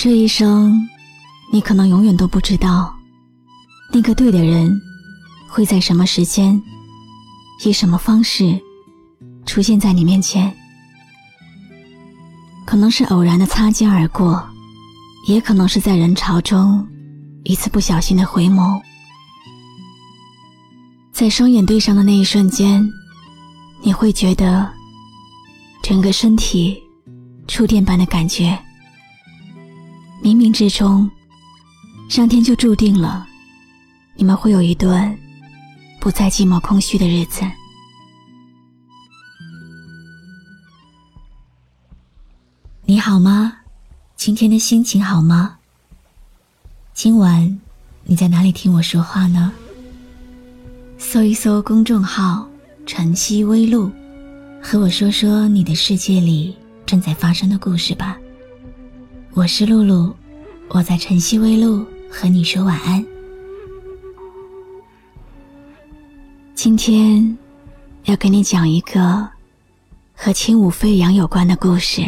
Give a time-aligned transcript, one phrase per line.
[0.00, 0.88] 这一生，
[1.52, 2.94] 你可能永远都不知道，
[3.92, 4.80] 那个对的人
[5.48, 6.62] 会在什么时间、
[7.64, 8.62] 以什么方式
[9.44, 10.56] 出现在你面前。
[12.64, 14.40] 可能是偶然的擦肩而过，
[15.26, 16.86] 也可能是在人潮中
[17.42, 18.80] 一次不小心的回眸。
[21.10, 22.88] 在双眼对上的那一瞬间，
[23.82, 24.70] 你会觉得
[25.82, 26.80] 整个身体
[27.48, 28.56] 触电般的感觉。
[30.22, 31.08] 冥冥之中，
[32.08, 33.26] 上天就注定了
[34.16, 35.16] 你们会有一段
[36.00, 37.42] 不再寂寞空虚的日子。
[42.84, 43.58] 你好吗？
[44.16, 45.56] 今天的心情好吗？
[46.94, 47.60] 今晚
[48.04, 49.52] 你在哪里听我说话呢？
[50.98, 52.48] 搜一搜公众号
[52.84, 53.88] “晨曦微露”，
[54.60, 58.18] 和我说说你的世界里正在发生的故事吧。
[59.38, 60.12] 我是露露，
[60.66, 63.06] 我在晨曦微露和你说晚安。
[66.56, 67.38] 今天
[68.06, 69.28] 要给你讲一个
[70.12, 72.02] 和轻舞飞扬有关的故事。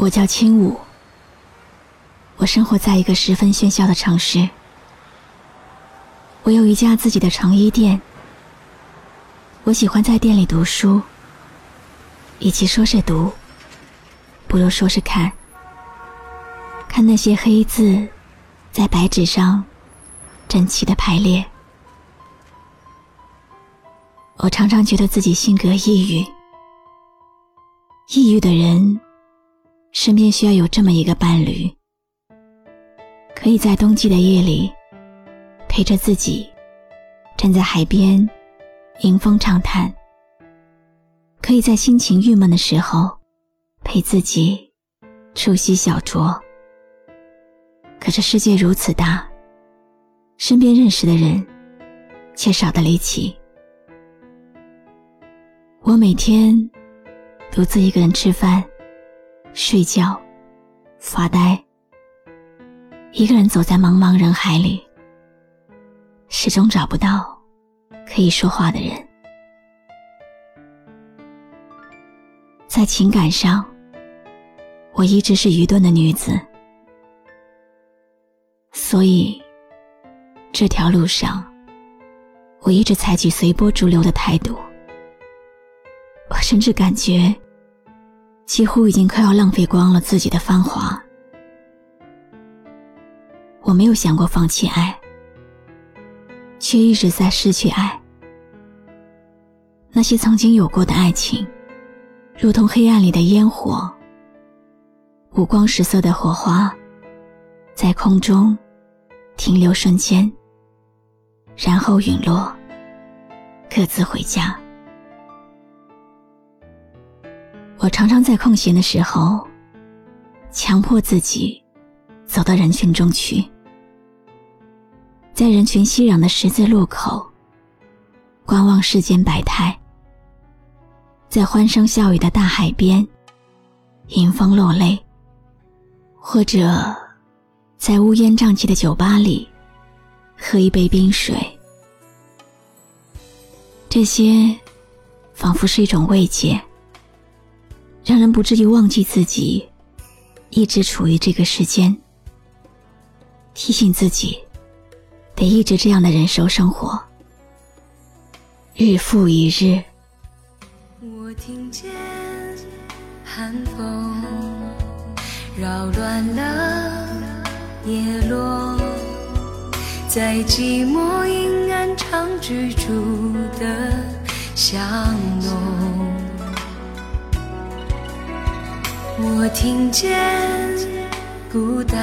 [0.00, 0.80] 我叫青舞，
[2.38, 4.48] 我生活在一个十分喧嚣的城市。
[6.42, 8.00] 我有一家自己的成衣店，
[9.62, 11.02] 我喜欢在店里读书，
[12.38, 13.30] 与其说是读，
[14.48, 15.30] 不如说是看，
[16.88, 18.08] 看那些黑字
[18.72, 19.62] 在白纸上
[20.48, 21.44] 整齐的排列。
[24.38, 26.26] 我常常觉得自己性格抑郁，
[28.08, 28.98] 抑郁的人。
[29.92, 31.68] 身边需要有这么一个伴侣，
[33.34, 34.72] 可以在冬季的夜里
[35.68, 36.48] 陪着自己，
[37.36, 38.28] 站在海边
[39.00, 39.92] 迎风长叹；
[41.42, 43.10] 可以在心情郁闷的时候
[43.82, 44.72] 陪自己
[45.34, 46.38] 促膝小酌。
[47.98, 49.28] 可这世界如此大，
[50.38, 51.44] 身边认识的人
[52.36, 53.36] 却少得离奇。
[55.82, 56.70] 我每天
[57.50, 58.64] 独自一个人吃饭。
[59.52, 60.20] 睡觉，
[60.98, 61.62] 发呆，
[63.12, 64.82] 一个人走在茫茫人海里，
[66.28, 67.36] 始终找不到
[68.06, 69.06] 可以说话的人。
[72.68, 73.64] 在情感上，
[74.92, 76.40] 我一直是愚钝的女子，
[78.72, 79.42] 所以
[80.52, 81.44] 这条路上，
[82.60, 84.56] 我一直采取随波逐流的态度。
[86.30, 87.34] 我甚至感觉。
[88.50, 91.00] 几乎已经快要浪费光了自己的芳华。
[93.62, 94.98] 我没有想过放弃爱，
[96.58, 97.96] 却一直在失去爱。
[99.92, 101.46] 那些曾经有过的爱情，
[102.40, 103.88] 如同黑暗里的烟火，
[105.36, 106.74] 五光十色的火花，
[107.72, 108.58] 在空中
[109.36, 110.28] 停留瞬间，
[111.56, 112.52] 然后陨落，
[113.72, 114.59] 各自回家。
[117.82, 119.40] 我常常在空闲的时候，
[120.50, 121.62] 强迫自己
[122.26, 123.42] 走到人群中去，
[125.32, 127.26] 在人群熙攘的十字路口，
[128.44, 129.74] 观望世间百态；
[131.30, 133.06] 在欢声笑语的大海边，
[134.08, 134.98] 迎风落泪；
[136.18, 136.94] 或者
[137.78, 139.48] 在乌烟瘴气的酒吧里，
[140.36, 141.34] 喝一杯冰水。
[143.88, 144.54] 这些，
[145.32, 146.60] 仿佛是一种慰藉。
[148.20, 149.66] 人不至于忘记自己，
[150.50, 151.96] 一直处于这个世间。
[153.54, 154.38] 提醒自己，
[155.34, 157.00] 得一直这样的忍受生活，
[158.74, 159.82] 日复一日。
[161.00, 161.90] 我听见
[163.24, 164.22] 寒风
[165.58, 167.08] 扰乱了
[167.86, 168.78] 叶落，
[170.08, 173.92] 在寂寞阴暗常居住的
[174.54, 174.78] 巷
[175.42, 175.99] 弄。
[179.22, 180.18] 我听见
[181.52, 181.98] 孤单，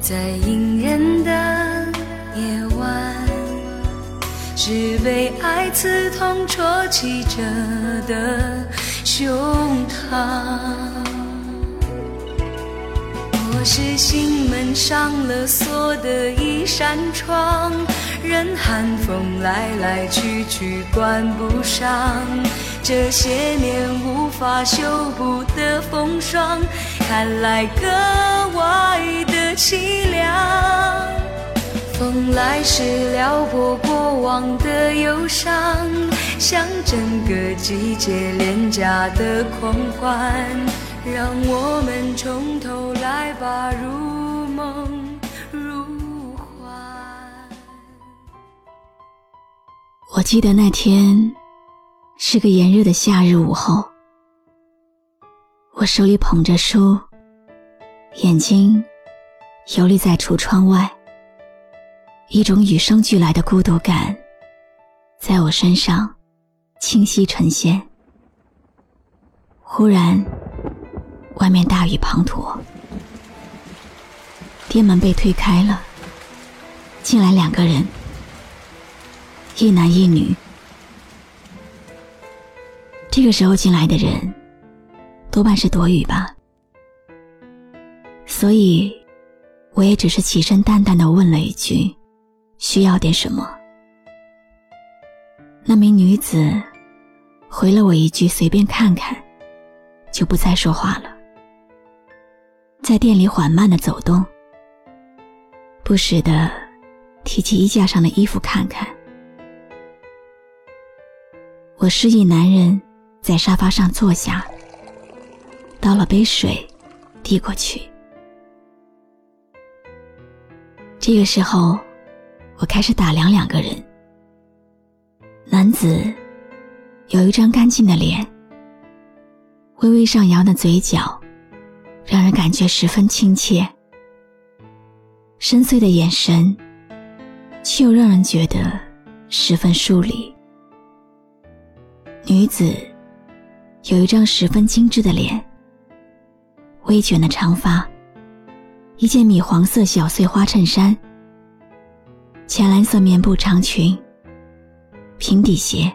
[0.00, 1.30] 在隐忍的
[2.34, 3.14] 夜晚，
[4.56, 7.36] 是被爱刺痛、啜泣着
[8.08, 8.66] 的
[9.04, 10.16] 胸膛。
[13.52, 17.72] 我是心门上了锁的一扇窗，
[18.28, 22.22] 任寒风来来去去关不上。
[22.82, 26.60] 这些年无法修补的风霜，
[27.08, 27.86] 看来格
[28.56, 31.06] 外的凄凉。
[31.98, 32.82] 风来时
[33.12, 35.54] 撩拨过往的忧伤，
[36.38, 40.46] 像整个季节廉价的狂欢。
[41.04, 45.05] 让我们从头来吧，如梦
[50.26, 51.32] 记得那天
[52.18, 53.88] 是个炎热的夏日午后，
[55.74, 56.98] 我手里捧着书，
[58.24, 58.84] 眼睛
[59.76, 60.90] 游离在橱窗外，
[62.30, 64.16] 一种与生俱来的孤独感
[65.16, 66.12] 在我身上
[66.80, 67.80] 清晰呈现。
[69.60, 70.26] 忽然。
[71.36, 72.58] 外面大雨滂沱，
[74.68, 75.80] 店门被推开了，
[77.04, 77.86] 进来两个人，
[79.58, 80.34] 一男一女。
[83.10, 84.34] 这个时候进来的人，
[85.30, 86.34] 多半是躲雨吧，
[88.26, 88.94] 所以
[89.72, 91.94] 我也只是起身淡淡的问了一句
[92.58, 93.50] ：“需要点什么？”
[95.64, 96.52] 那名女子
[97.48, 99.16] 回了我一句：“随便看看。”
[100.12, 101.14] 就不再说话了。
[102.82, 104.24] 在店里缓慢的走动，
[105.82, 106.50] 不时的
[107.24, 108.86] 提起衣架上的衣服看看。
[111.86, 112.82] 我示意男人
[113.22, 114.44] 在沙发上坐下，
[115.80, 116.66] 倒了杯水，
[117.22, 117.80] 递过去。
[120.98, 121.78] 这个时候，
[122.58, 123.70] 我开始打量两个人。
[125.44, 126.12] 男子
[127.10, 128.26] 有一张干净的脸，
[129.76, 131.20] 微微上扬的嘴角。
[132.04, 133.64] 让人感觉十分亲切，
[135.38, 136.56] 深邃的眼神，
[137.62, 138.76] 却又让人觉得
[139.28, 140.35] 十分疏离。
[142.28, 142.74] 女子
[143.84, 145.40] 有一张十分精致的脸，
[146.86, 147.88] 微卷的长发，
[148.96, 150.96] 一件米黄色小碎花衬衫，
[152.48, 153.96] 浅蓝色棉布长裙，
[155.18, 155.88] 平底鞋，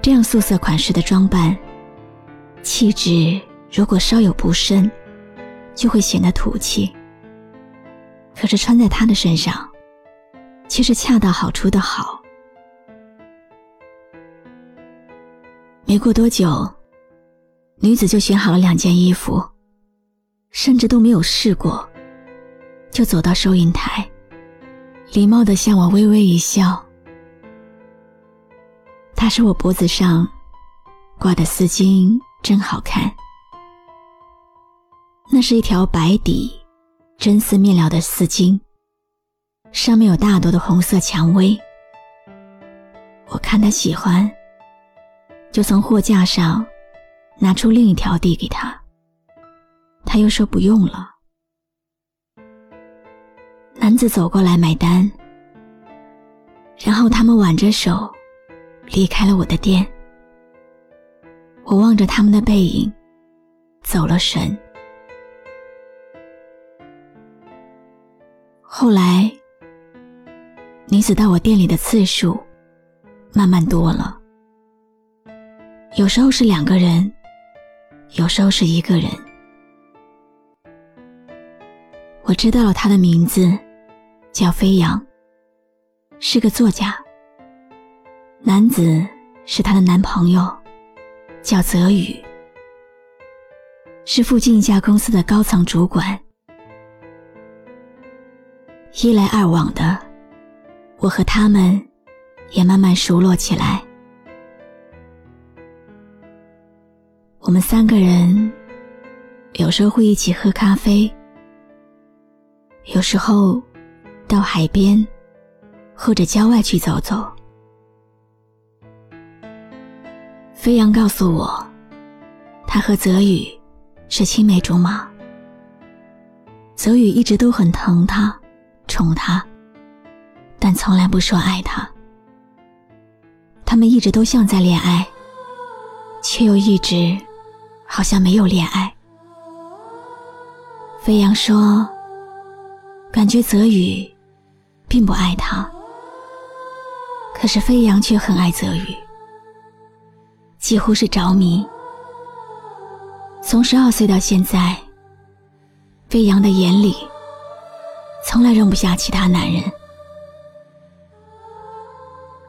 [0.00, 1.56] 这样素色款式的装扮，
[2.62, 3.40] 气质。
[3.72, 4.88] 如果稍有不慎，
[5.74, 6.94] 就会显得土气。
[8.32, 9.68] 可是穿在她的身上，
[10.68, 12.22] 却是恰到好处的好。
[15.88, 16.68] 没过多久，
[17.76, 19.40] 女子就选好了两件衣服，
[20.50, 21.88] 甚至都没有试过，
[22.90, 24.04] 就走到收银台，
[25.12, 26.84] 礼貌的向我微微一笑。
[29.14, 30.26] 她说：“我脖子上
[31.20, 33.08] 挂的丝巾真好看。”
[35.30, 36.50] 那是一条白底
[37.16, 38.58] 真丝面料的丝巾，
[39.70, 41.56] 上面有大朵的红色蔷薇。
[43.28, 44.28] 我看他喜欢，
[45.56, 46.62] 就从货架上
[47.38, 48.78] 拿出另一条递给他。
[50.04, 51.08] 他又说不用了。
[53.74, 55.10] 男子走过来买单，
[56.78, 58.12] 然后他们挽着手
[58.88, 59.86] 离开了我的店。
[61.64, 62.92] 我望着他们的背影，
[63.82, 64.54] 走了神。
[68.60, 69.32] 后来，
[70.88, 72.38] 女子到我店里的次数
[73.32, 74.20] 慢慢多了，
[75.96, 77.10] 有时候是两个人，
[78.16, 79.10] 有时候是一个人。
[82.22, 83.50] 我知道了他的名字，
[84.30, 85.02] 叫飞扬，
[86.18, 86.94] 是个作家。
[88.42, 89.02] 男子
[89.46, 90.46] 是她的男朋友，
[91.40, 92.14] 叫泽宇，
[94.04, 96.18] 是附近一家公司的高层主管。
[99.00, 99.98] 一来二往的，
[100.98, 101.82] 我和他们
[102.50, 103.82] 也慢慢熟络起来。
[107.46, 108.52] 我们三个人
[109.52, 111.08] 有时候会一起喝咖啡，
[112.86, 113.62] 有时候
[114.26, 115.06] 到海边
[115.94, 117.24] 或者郊外去走走。
[120.54, 121.64] 飞扬告诉我，
[122.66, 123.46] 他和泽宇
[124.08, 125.08] 是青梅竹马，
[126.74, 128.36] 泽宇一直都很疼他。
[128.88, 129.44] 宠他，
[130.58, 131.88] 但从来不说爱他。
[133.64, 135.06] 他们一直都像在恋爱，
[136.24, 137.16] 却又一直
[137.86, 138.92] 好像没有恋爱。
[141.00, 141.88] 飞扬说
[143.12, 144.08] ：“感觉泽宇
[144.88, 145.70] 并不爱他，
[147.34, 148.96] 可是飞扬却很爱泽宇。
[150.58, 151.64] 几乎是着迷。
[153.40, 154.76] 从十二岁到现在，
[156.08, 156.96] 飞扬的眼里
[158.24, 159.62] 从来容不下其他男人。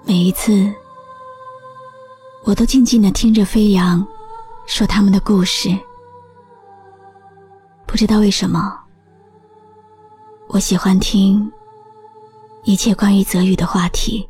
[0.03, 0.73] 每一次，
[2.43, 4.03] 我都静静的听着飞扬
[4.67, 5.75] 说他们的故事。
[7.87, 8.77] 不知道为什么，
[10.49, 11.51] 我喜欢听
[12.63, 14.29] 一切关于泽宇的话题。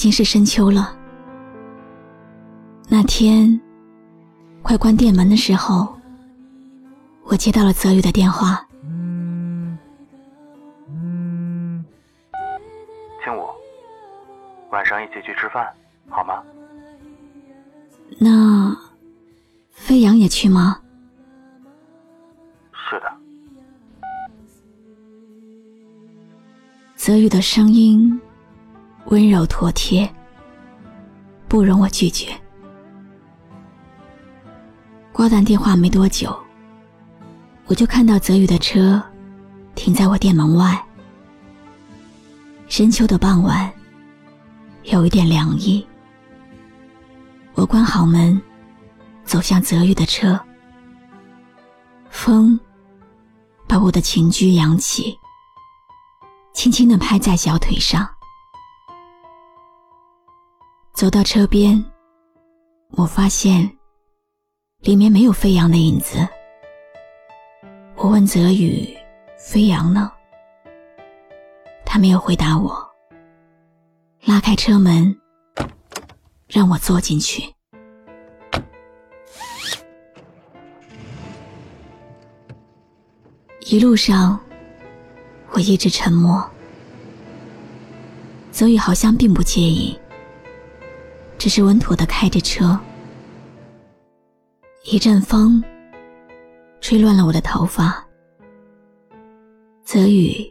[0.00, 0.96] 经是深秋了。
[2.88, 3.60] 那天，
[4.62, 5.94] 快关店门的时候，
[7.24, 8.66] 我接到了泽宇的电话。
[13.22, 13.54] 听我
[14.70, 15.70] 晚上一起去吃饭，
[16.08, 16.42] 好吗？
[18.18, 18.74] 那
[19.70, 20.80] 飞扬也去吗？
[22.72, 23.12] 是的。
[26.96, 28.18] 泽宇的声音
[29.10, 30.08] 温柔妥帖，
[31.48, 32.28] 不容我拒绝。
[35.12, 36.32] 挂断电话没多久，
[37.66, 39.02] 我就看到泽宇的车
[39.74, 40.80] 停在我店门外。
[42.68, 43.68] 深秋的傍晚，
[44.84, 45.84] 有一点凉意。
[47.54, 48.40] 我关好门，
[49.24, 50.38] 走向泽宇的车。
[52.10, 52.58] 风
[53.66, 55.18] 把我的情绪扬起。
[56.52, 58.08] 轻轻的拍在小腿上，
[61.00, 61.82] 走到车边，
[62.90, 63.66] 我发现
[64.80, 66.18] 里面没有飞扬的影子。
[67.96, 68.86] 我问泽宇
[69.40, 70.12] ：“飞扬呢？”
[71.86, 72.78] 他没有回答我，
[74.26, 75.18] 拉开车门，
[76.46, 77.44] 让我坐进去。
[83.60, 84.38] 一路上。
[85.52, 86.48] 我一直沉默，
[88.52, 89.98] 泽宇好像并不介意，
[91.40, 92.78] 只是稳妥的开着车。
[94.84, 95.64] 一阵风
[96.82, 98.06] 吹乱了我的头发，
[99.82, 100.46] 泽宇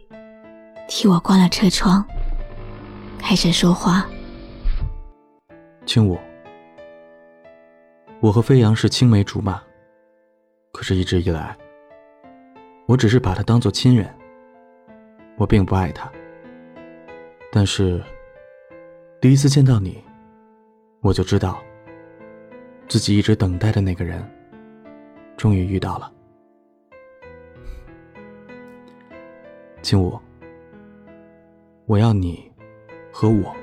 [0.88, 2.04] 替我关了车窗，
[3.20, 4.10] 开始说话
[5.86, 6.18] ：“青武，
[8.20, 9.62] 我和飞扬是青梅竹马，
[10.72, 11.56] 可是一直以来，
[12.88, 14.12] 我只是把他当做亲人。”
[15.38, 16.12] 我并不爱他，
[17.52, 18.04] 但是
[19.22, 20.04] 第一次见到你，
[21.02, 21.62] 我就知道
[22.88, 24.22] 自己一直等待的那个人，
[25.38, 26.12] 终于遇到了。
[29.82, 30.20] 青武，
[31.86, 32.52] 我要你
[33.14, 33.56] 和我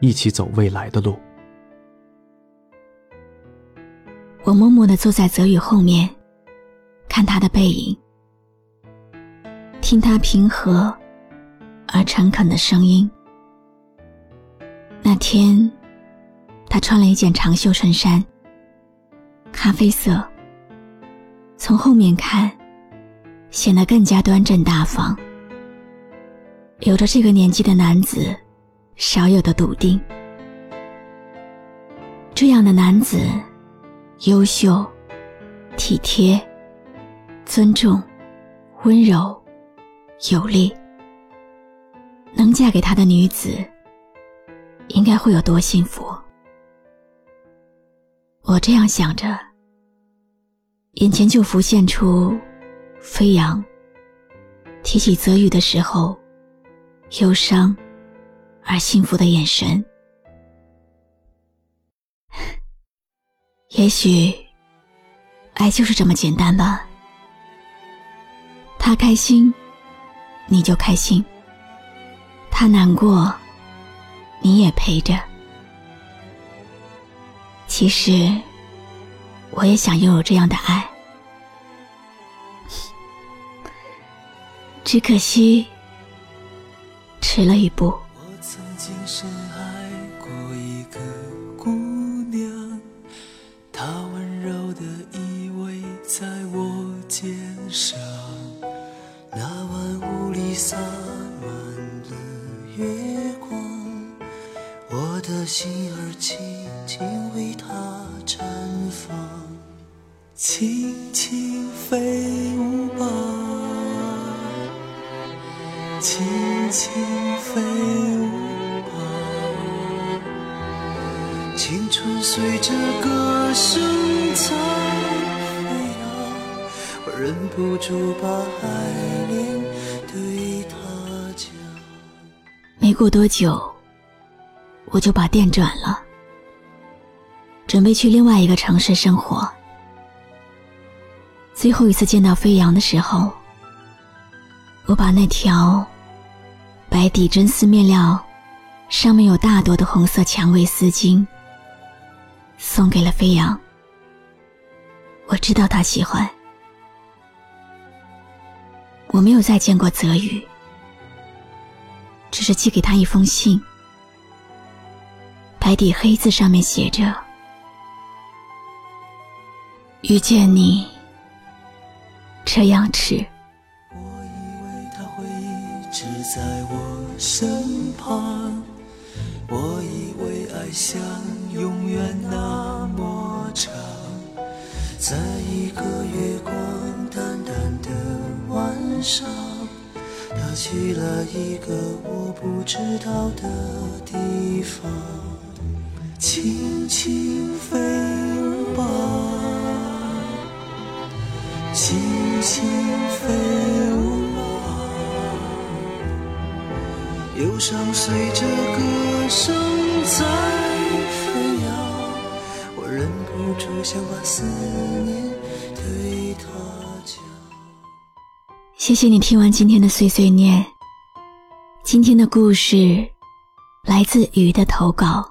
[0.00, 1.18] 一起走未来的路。
[4.44, 6.08] 我默默的坐在泽宇后面，
[7.08, 7.96] 看他的背影。
[9.82, 10.92] 听他平和
[11.88, 13.08] 而诚恳的声音。
[15.02, 15.70] 那天，
[16.76, 18.22] 他穿了一件长袖衬衫，
[19.50, 20.22] 咖啡色。
[21.56, 22.50] 从后面看，
[23.48, 25.16] 显得更加端正大方，
[26.80, 28.36] 有着这个年纪的男子
[28.94, 29.98] 少有的笃定。
[32.34, 33.20] 这样的男子，
[34.26, 34.84] 优秀、
[35.78, 36.38] 体贴、
[37.46, 38.02] 尊重、
[38.82, 39.34] 温柔。
[40.30, 40.70] 有力，
[42.34, 43.64] 能嫁给他的女子，
[44.88, 46.14] 应该会有多幸福？
[48.46, 49.36] 我这样想着，
[50.92, 52.38] 眼前就浮现出
[53.00, 53.62] 飞扬
[54.84, 56.16] 提起泽宇的时候，
[57.20, 57.76] 忧伤
[58.64, 59.84] 而幸福的眼神。
[63.76, 64.32] 也许，
[65.54, 66.86] 爱就是这么简单吧。
[68.78, 69.52] 他开心。
[70.48, 71.24] 你就开心，
[72.52, 73.34] 他难过，
[74.40, 75.12] 你也陪着。
[77.68, 78.32] 其实，
[79.50, 80.88] 我也想拥有这样的爱，
[84.82, 85.66] 只可惜
[87.20, 87.86] 迟了一步。
[87.86, 89.28] 我曾经深
[132.86, 133.60] 没过多久，
[134.92, 136.00] 我就把店转了，
[137.66, 139.44] 准备去另外一个城市生活。
[141.52, 143.28] 最后一次见到飞扬的时候，
[144.84, 145.84] 我把那条
[146.88, 148.24] 白底真丝面料、
[148.88, 151.26] 上面有大朵的红色蔷薇丝巾
[152.56, 153.58] 送给了飞扬。
[155.26, 156.24] 我知道他喜欢。
[159.08, 160.46] 我没有再见过泽宇，
[162.36, 163.58] 只是寄给他一封信，
[165.58, 167.16] 白底黑字上面写着
[170.04, 170.86] ：“遇见你。”
[172.44, 173.24] 这样迟。
[173.90, 178.62] 我以为他会一直在我身旁，
[179.48, 181.00] 我以为爱像
[181.54, 183.72] 永远那么长，
[184.98, 186.52] 在一个月光
[187.08, 187.88] 淡淡的
[188.48, 189.26] 晚上，
[190.38, 191.74] 他去了一个
[192.04, 193.42] 我不知道的
[194.04, 194.90] 地方，
[196.18, 197.78] 轻轻飞
[198.40, 198.82] 舞吧。
[201.72, 201.98] 轻
[202.40, 202.64] 轻
[203.10, 203.34] 飞
[203.92, 204.38] 舞吧，
[207.38, 209.54] 忧伤随着歌声
[210.04, 210.24] 在
[211.10, 211.24] 飞
[211.66, 211.68] 扬，
[212.76, 214.42] 我忍不住想把思
[215.04, 215.22] 念
[215.74, 216.15] 对。
[218.86, 220.64] 谢谢你听完今天的碎碎念。
[221.82, 223.04] 今天的故事
[223.82, 225.28] 来自鱼的投稿。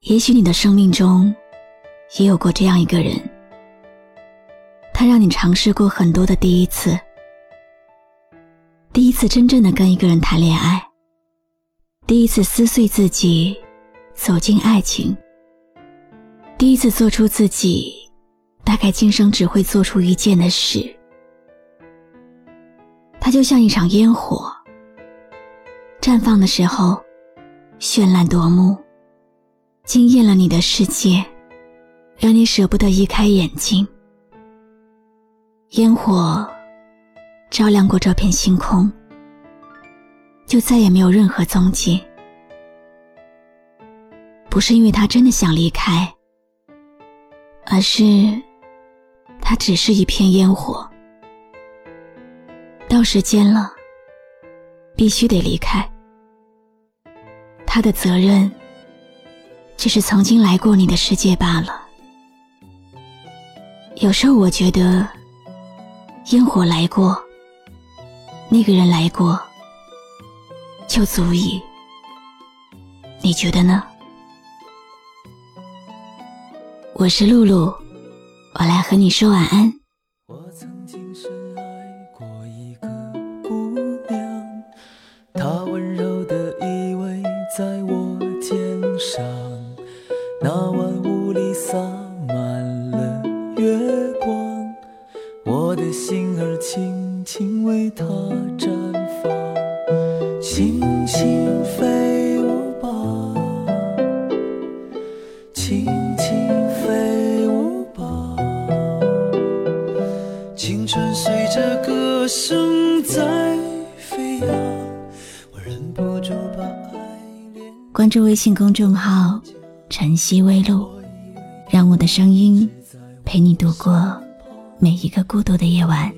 [0.00, 1.34] 也许你的生命中
[2.18, 3.18] 也有过这样一个人。
[4.92, 7.00] 他让你尝试过很多的第一次，
[8.92, 10.86] 第一次真正的跟一个人谈恋爱，
[12.06, 13.56] 第一次撕碎自己，
[14.12, 15.16] 走进爱情，
[16.58, 17.94] 第一次做出自己
[18.64, 20.94] 大概今生只会做出一件的事。
[23.20, 24.50] 它就像一场烟火，
[26.00, 27.00] 绽放的时候
[27.78, 28.76] 绚烂夺目，
[29.84, 31.24] 惊艳了你的世界，
[32.16, 33.86] 让你舍不得移开眼睛。
[35.72, 36.48] 烟火
[37.50, 38.90] 照亮过这片星空，
[40.46, 42.02] 就再也没有任何踪迹。
[44.48, 46.12] 不是因为他真的想离开，
[47.66, 48.02] 而是
[49.40, 50.89] 他只是一片烟火。
[53.00, 53.72] 到时间了，
[54.94, 55.90] 必须得离开。
[57.66, 58.52] 他的责任，
[59.78, 61.80] 只是曾经来过你的世界罢了。
[64.02, 65.08] 有时候我觉得。
[66.32, 67.18] 烟火来过，
[68.50, 69.40] 那个人来过，
[70.86, 71.58] 就足以。
[73.22, 73.82] 你觉得呢？
[76.92, 77.74] 我是露露，
[78.56, 79.79] 我来和你说晚安。
[85.42, 87.22] 他温柔的依偎
[87.56, 88.58] 在我肩
[88.98, 89.24] 上，
[90.42, 91.78] 那晚雾里洒
[118.30, 119.40] 微信公众号
[119.90, 120.88] “晨曦微露”，
[121.68, 122.70] 让我的声音
[123.24, 124.16] 陪你度过。
[124.78, 126.08] 每一个孤独的夜晚，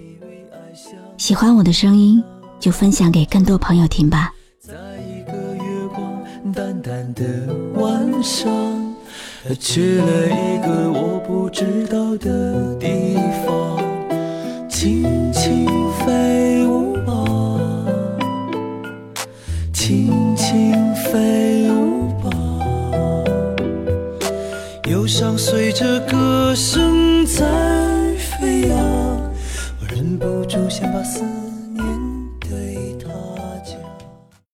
[1.16, 2.22] 喜欢我的声音，
[2.60, 4.30] 就分享给更多朋友听吧。
[4.60, 4.74] 在
[5.08, 7.24] 一个月光淡淡的
[7.80, 8.52] 晚上，
[9.58, 15.66] 去了一个我不知道的地方，轻轻
[16.04, 17.14] 飞舞吧，
[19.72, 21.61] 轻轻飞
[25.12, 27.44] 上随着歌声在。
[28.16, 31.22] 飞扬，我忍不住想把思。